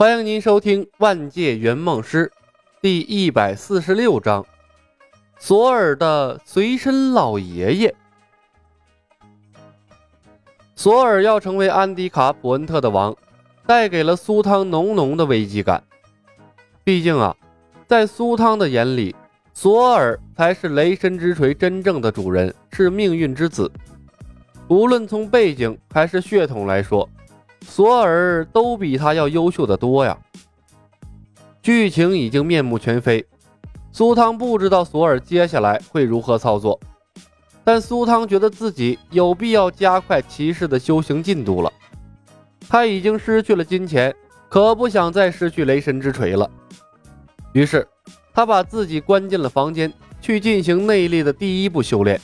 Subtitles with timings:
[0.00, 2.24] 欢迎您收听《万界圆梦师》
[2.80, 4.46] 第一百四十六章：
[5.38, 7.94] 索尔的随身老爷爷。
[10.74, 13.14] 索尔要成为安迪卡普恩特的王，
[13.66, 15.84] 带给了苏汤浓浓的危机感。
[16.82, 17.36] 毕竟啊，
[17.86, 19.14] 在苏汤的眼里，
[19.52, 23.70] 索尔才是雷神之锤真正的主人，是命运之子。
[24.68, 27.06] 无论从背景还是血统来说。
[27.66, 30.16] 索尔都比他要优秀的多呀。
[31.62, 33.24] 剧情已经面目全非，
[33.92, 36.80] 苏汤不知道索尔接下来会如何操作，
[37.62, 41.72] 但苏汤觉得自己有必要加快骑士的修行进度了。
[42.68, 44.14] 他已经失去了金钱，
[44.48, 46.50] 可不想再失去雷神之锤了。
[47.52, 47.86] 于是，
[48.32, 52.18] 他把自己关进了房间，去进行内力的第一步修炼。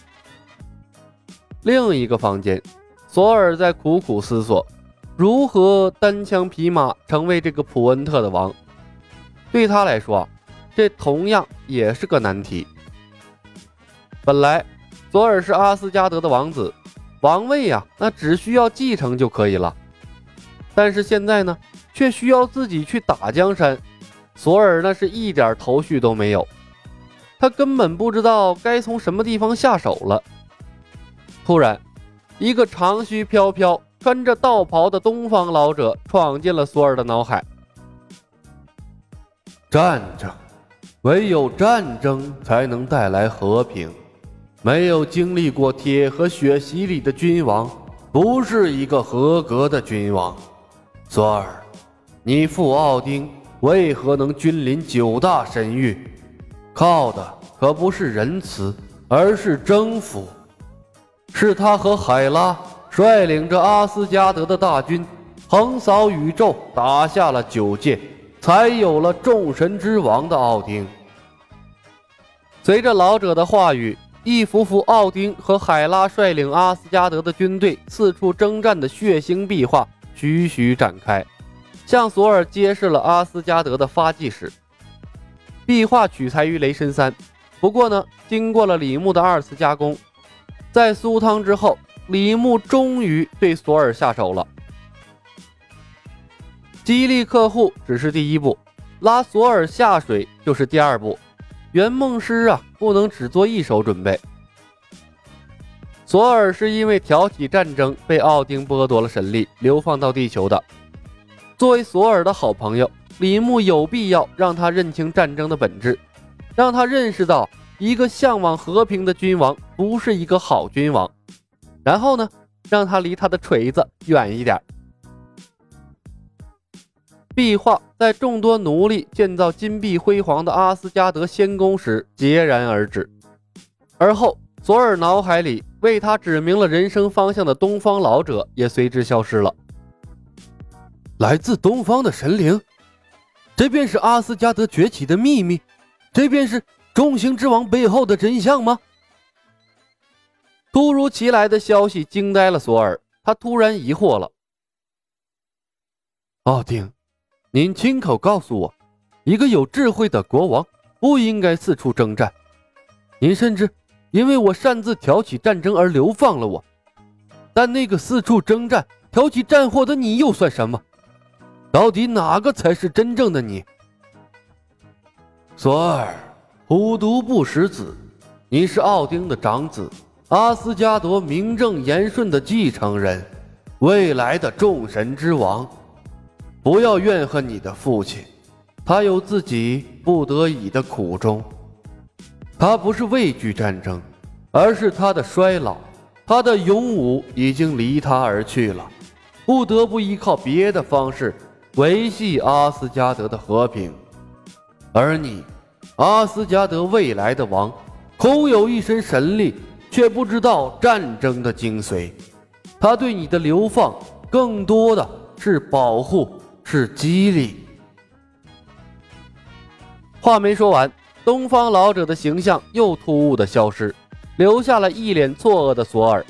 [1.63, 2.63] 另一个房间，
[3.09, 4.65] 索尔在苦苦思索。
[5.17, 8.53] 如何单枪匹马成为这个普恩特的王？
[9.51, 10.29] 对他来说，
[10.75, 12.67] 这同样也是个难题。
[14.23, 14.63] 本来
[15.11, 16.73] 索尔是阿斯加德的王子，
[17.23, 19.75] 王位呀，那只需要继承就可以了。
[20.75, 21.57] 但是现在呢，
[21.95, 23.79] 却需要自己去打江山。
[24.35, 26.47] 索尔那是一点头绪都没有，
[27.39, 30.23] 他根本不知道该从什么地方下手了。
[31.47, 31.81] 突然，
[32.39, 33.81] 一个长须飘飘。
[34.07, 37.45] 穿着道袍的东方老者闯进了索尔的脑海。
[39.69, 40.31] 战争，
[41.03, 43.91] 唯有战争才能带来和平。
[44.63, 47.69] 没有经历过铁和血洗礼的君王，
[48.13, 50.37] 不是一个合格的君王。
[51.09, 51.61] 索尔，
[52.23, 56.09] 你父奥丁为何能君临九大神域？
[56.73, 58.73] 靠的可不是仁慈，
[59.09, 60.29] 而是征服。
[61.35, 62.57] 是他和海拉。
[62.97, 65.05] 率领着阿斯加德的大军，
[65.47, 68.01] 横扫宇宙，打下了九界，
[68.41, 70.89] 才有了众神之王的奥丁。
[72.63, 81.23] 随着老者的话语，一幅幅奥丁和海拉率领阿斯加德的军队四处征战的血腥壁画徐徐展开，
[81.85, 84.51] 向索尔揭示了阿斯加德的发迹史。
[85.67, 87.15] 壁画取材于雷神三，
[87.61, 89.95] 不过呢，经过了李牧的二次加工，
[90.73, 91.77] 在苏汤之后。
[92.09, 94.47] 李牧终于对索尔下手了。
[96.85, 98.57] 激励客户只是第一步，
[99.01, 101.19] 拉索尔下水就是第二步。
[101.73, 104.19] 圆梦师啊，不能只做一手准备。
[106.05, 110.63] 索尔是因为挑起战争被奥丁剥夺了神力，流放到地球的。
[111.59, 115.99] 作为索尔的好朋友，李牧有必要让他认清战争的本质，
[116.55, 121.11] 让他认识到一个向往和平的君王不是一个好君王。
[121.87, 122.29] 然后呢，
[122.69, 124.61] 让他离他的锤子远一点。
[127.33, 133.09] 壁画在众多奴隶建造金碧辉煌的阿斯加德仙宫时戛然而止，
[133.99, 139.55] 而后索尔脑海里为他指明了人生方向的东方老者也随之消失了。
[141.19, 142.61] 来自东方的神灵，
[143.55, 145.61] 这便是阿斯加德崛起的秘密，
[146.13, 146.61] 这便是
[146.93, 148.77] 众星之王背后的真相吗？
[150.77, 154.31] 突如其来的消息惊呆了索尔，他突然疑惑了
[156.45, 156.93] ：“奥丁，
[157.51, 158.75] 您亲口告诉我，
[159.25, 160.67] 一个有智慧的国王
[161.01, 162.31] 不应该四处征战。
[163.19, 163.71] 您甚至
[164.11, 166.63] 因为我擅自挑起战争而流放了我。
[167.55, 170.79] 但那个四处征战、挑起战祸的你又算什么？
[171.73, 173.65] 到底哪个才是真正的你？”
[175.57, 176.15] 索尔，
[176.67, 177.97] 虎毒不食子，
[178.51, 179.91] 你是奥丁的长子。
[180.29, 183.25] 阿斯加德名正言顺的继承人，
[183.79, 185.65] 未来的众神之王，
[186.65, 188.25] 不要怨恨你的父亲，
[188.85, 191.41] 他有自己不得已的苦衷。
[192.59, 194.03] 他不是畏惧战争，
[194.51, 195.77] 而是他的衰老，
[196.27, 198.85] 他的勇武已经离他而去了，
[199.45, 201.33] 不得不依靠别的方式
[201.77, 203.95] 维系阿斯加德的和平。
[204.93, 205.45] 而你，
[205.95, 207.73] 阿斯加德未来的王，
[208.17, 209.55] 空有一身神力。
[209.97, 212.13] 却不知道战争的精髓，
[212.79, 213.95] 他对你的流放
[214.29, 215.09] 更多的
[215.39, 217.67] 是保护，是激励。
[220.21, 220.93] 话没说完，
[221.25, 223.95] 东方老者的形象又突兀的消失，
[224.37, 226.23] 留下了一脸错愕的索尔。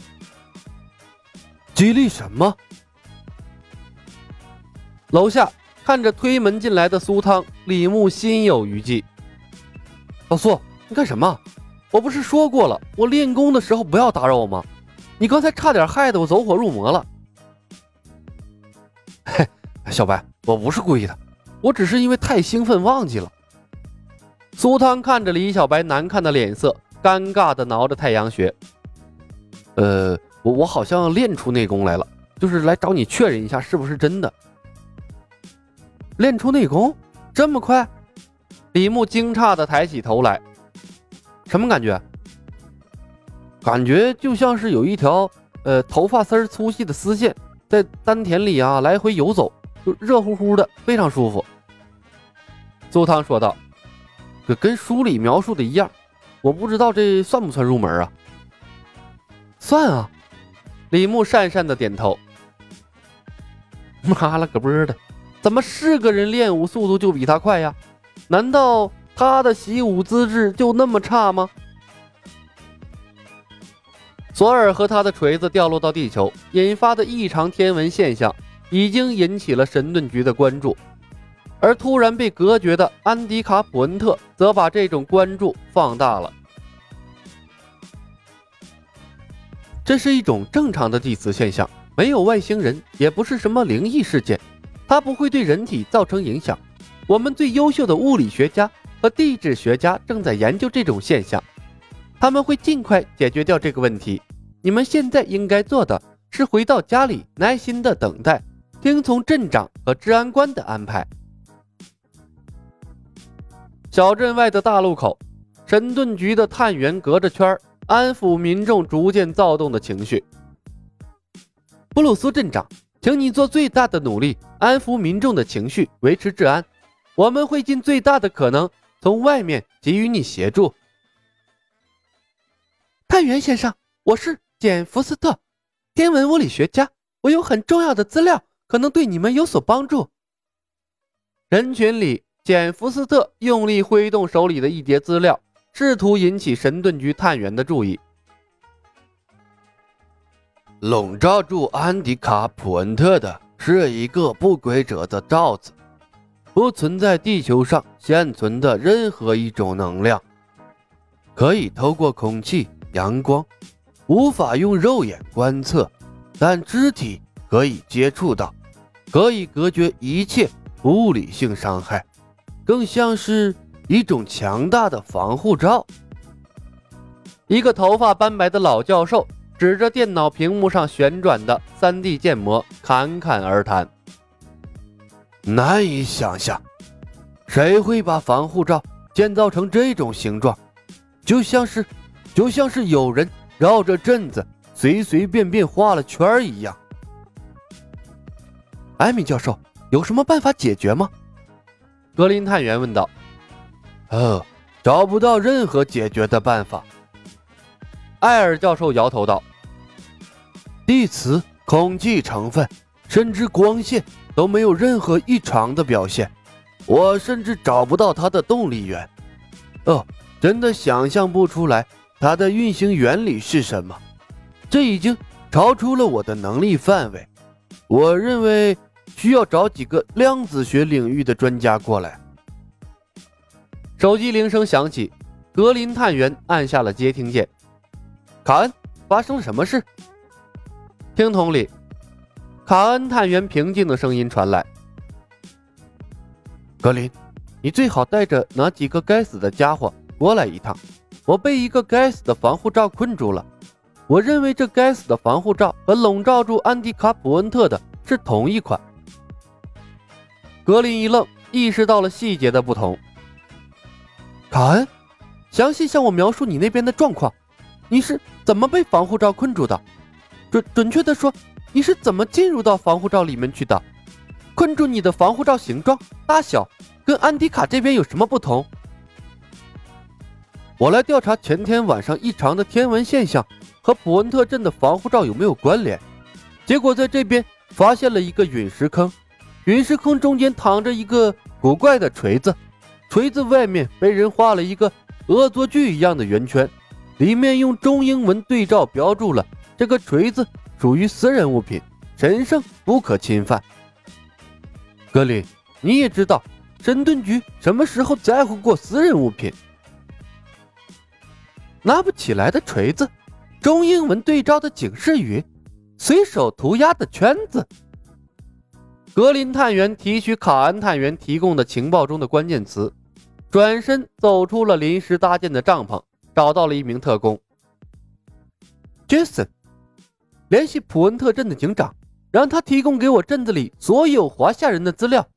[1.74, 2.56] 激励什么？
[5.10, 5.50] 楼下
[5.84, 9.04] 看着推门进来的苏汤，李牧心有余悸。
[10.28, 11.36] 老苏，你干什么？
[11.90, 14.62] 我不是说过了，我练功的时候不要打扰我吗？
[15.18, 17.06] 你刚才差点害得我走火入魔了。
[19.24, 19.48] 嘿，
[19.90, 21.18] 小白，我不是故意的，
[21.60, 23.32] 我只是因为太兴奋忘记了。
[24.52, 28.54] 苏汤看着李小白难看的脸色，尴尬的挠着太阳穴。
[29.76, 32.06] 呃，我我好像练出内功来了，
[32.38, 34.32] 就是来找你确认一下是不是真的。
[36.18, 36.94] 练出内功
[37.32, 37.86] 这么快？
[38.72, 40.40] 李牧惊诧的抬起头来，
[41.46, 42.00] 什么感觉？
[43.62, 45.30] 感觉就像是有一条
[45.64, 47.34] 呃头发丝粗细的丝线
[47.68, 49.52] 在丹田里啊来回游走，
[49.84, 51.44] 就热乎乎的，非常舒服。
[52.90, 53.56] 周汤说道。
[54.46, 55.90] 可跟书里描述的一样，
[56.40, 58.12] 我不知道这算不算入门啊？
[59.58, 60.08] 算啊！
[60.90, 62.16] 李牧讪讪的点头。
[64.02, 64.94] 妈了个波的，
[65.42, 67.74] 怎么是个人练武速度就比他快呀？
[68.28, 71.48] 难道他的习武资质就那么差吗？
[74.34, 78.34] 索尔和他的锤子掉落到地球引发的异常天文现象，
[78.68, 80.76] 已经引起了神盾局的关注。
[81.60, 86.30] 而突然被隔绝的安迪卡普恩特则把这种关注放大了。
[89.82, 94.38] 这是一种正常的地磁现象，没有外星人，也不是什么灵异事件，
[94.86, 96.58] 它不会对人体造成影响。
[97.06, 98.70] 我们最优秀的物理学家
[99.06, 101.40] 和地质学家正在研究这种现象，
[102.18, 104.20] 他们会尽快解决掉这个问题。
[104.62, 108.42] 你们现在应该做的是回到家里，耐心的等待，
[108.82, 111.06] 听从镇长和治安官的安排。
[113.92, 115.16] 小镇外的大路口，
[115.66, 117.56] 神盾局的探员隔着圈
[117.86, 120.24] 安抚民众逐渐躁动的情绪。
[121.90, 122.66] 布鲁斯镇长，
[123.00, 126.64] 请你做最大的努力，安抚民众的情绪，维持治安。
[127.14, 128.68] 我们会尽最大的可能
[129.00, 130.74] 从外面给予你协助。
[133.08, 135.38] 探员先生，我是简·福斯特，
[135.94, 136.90] 天文物理学家，
[137.20, 140.08] 我有很重要的资料，可能对你们有所帮助。
[141.48, 142.22] 人群里。
[142.44, 145.40] 简·福斯特用力挥动手里的一叠资料，
[145.72, 147.98] 试图引起神盾局探员的注意。
[150.78, 155.72] 笼罩住安迪卡普恩特的是一个不规则的罩子，
[156.56, 160.18] 不存在地球上现存的任何一种能量，
[161.34, 163.44] 可以透过空气、阳光，
[164.06, 165.86] 无法用肉眼观测，
[166.38, 167.20] 但肢体
[167.50, 168.54] 可以接触到，
[169.12, 170.48] 可以隔绝一切
[170.84, 172.02] 物理性伤害。
[172.64, 173.54] 更像是
[173.86, 175.86] 一种强大的防护罩。
[177.48, 183.86] 一个头发斑白的老教授指着电脑屏幕上旋转的 3D 建模，侃侃而谈
[185.48, 186.60] ：“难以想象，
[187.46, 188.82] 谁会把防护罩
[189.14, 190.58] 建造成这种形状？
[191.24, 191.86] 就像是，
[192.34, 194.44] 就像是有人绕着镇子
[194.74, 196.76] 随随便便画了圈一样。”
[198.98, 199.56] 艾米教授，
[199.90, 201.08] 有什么办法解决吗？
[202.16, 203.08] 格林探员问道
[204.10, 204.44] ：“呃，
[204.82, 206.82] 找不到任何解决的办法。”
[208.18, 209.40] 艾尔教授摇头道
[210.84, 212.68] ：“地磁、空气成分，
[213.08, 214.04] 甚至光线
[214.34, 216.30] 都没有任何异常的表现。
[216.86, 219.08] 我甚至找不到它的动力源。
[219.84, 220.06] 哦，
[220.40, 221.86] 真的想象不出来
[222.20, 223.96] 它的运行原理是什么。
[224.68, 225.16] 这已经
[225.50, 227.26] 超出了我的能力范围。
[227.88, 228.76] 我认为。”
[229.16, 232.20] 需要找几个量子学领域的专家过来。
[233.96, 235.10] 手机铃声响起，
[235.54, 237.48] 格林探员按下了接听键。
[238.44, 238.70] 卡恩，
[239.08, 239.82] 发生了什么事？
[241.14, 241.70] 听筒里，
[242.66, 244.66] 卡恩探员平静的声音传来
[246.82, 247.08] ：“格林，
[247.62, 250.76] 你最好带着那几个该死的家伙过来一趟。
[251.24, 253.46] 我被一个该死的防护罩困住了。
[254.08, 258.80] 我认为这该死的防护罩和笼罩住安迪卡普恩特的是同一款。”
[260.66, 262.98] 格林一愣，意识到了细节的不同。
[264.50, 264.88] 卡恩，
[265.52, 267.32] 详细向我描述你那边的状况。
[267.88, 269.80] 你是怎么被防护罩困住的？
[270.50, 271.32] 准准确的说，
[271.76, 273.82] 你是怎么进入到防护罩里面去的？
[274.54, 276.66] 困住你的防护罩形状、大小
[277.04, 278.64] 跟安迪卡这边有什么不同？
[280.78, 283.46] 我来调查前天晚上异常的天文现象
[283.82, 286.00] 和伯恩特镇的防护罩有没有关联，
[286.64, 289.12] 结果在这边发现了一个陨石坑。
[289.64, 292.56] 陨石坑中间躺着一个古怪的锤子，
[293.10, 294.90] 锤子外面被人画了一个
[295.26, 296.66] 恶作剧一样的圆圈，
[297.18, 299.44] 里面用中英文对照标注了
[299.76, 301.80] 这个锤子属于私人物品，
[302.16, 303.62] 神圣不可侵犯。
[305.10, 305.44] 格林，
[305.80, 306.42] 你也知道，
[306.82, 309.52] 神盾局什么时候在乎过私人物品？
[311.82, 313.08] 拿不起来的锤子，
[313.60, 315.42] 中英文对照的警示语，
[315.96, 317.66] 随手涂鸦的圈子。
[319.14, 322.92] 格林探员提取卡恩探员提供的情报中的关键词，
[323.50, 326.02] 转身走出了临时搭建的帐篷，
[326.34, 327.40] 找到了一名特工。
[329.08, 329.46] Jason，
[330.48, 331.94] 联系普恩特镇的警长，
[332.30, 335.28] 让他提供给我镇子里所有华夏人的资料，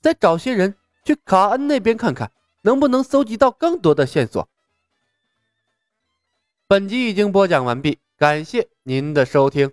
[0.00, 2.30] 再找些人去卡恩那边看看，
[2.62, 4.48] 能不能搜集到更多的线索。
[6.66, 9.70] 本集已经播讲完毕，感谢您的收听。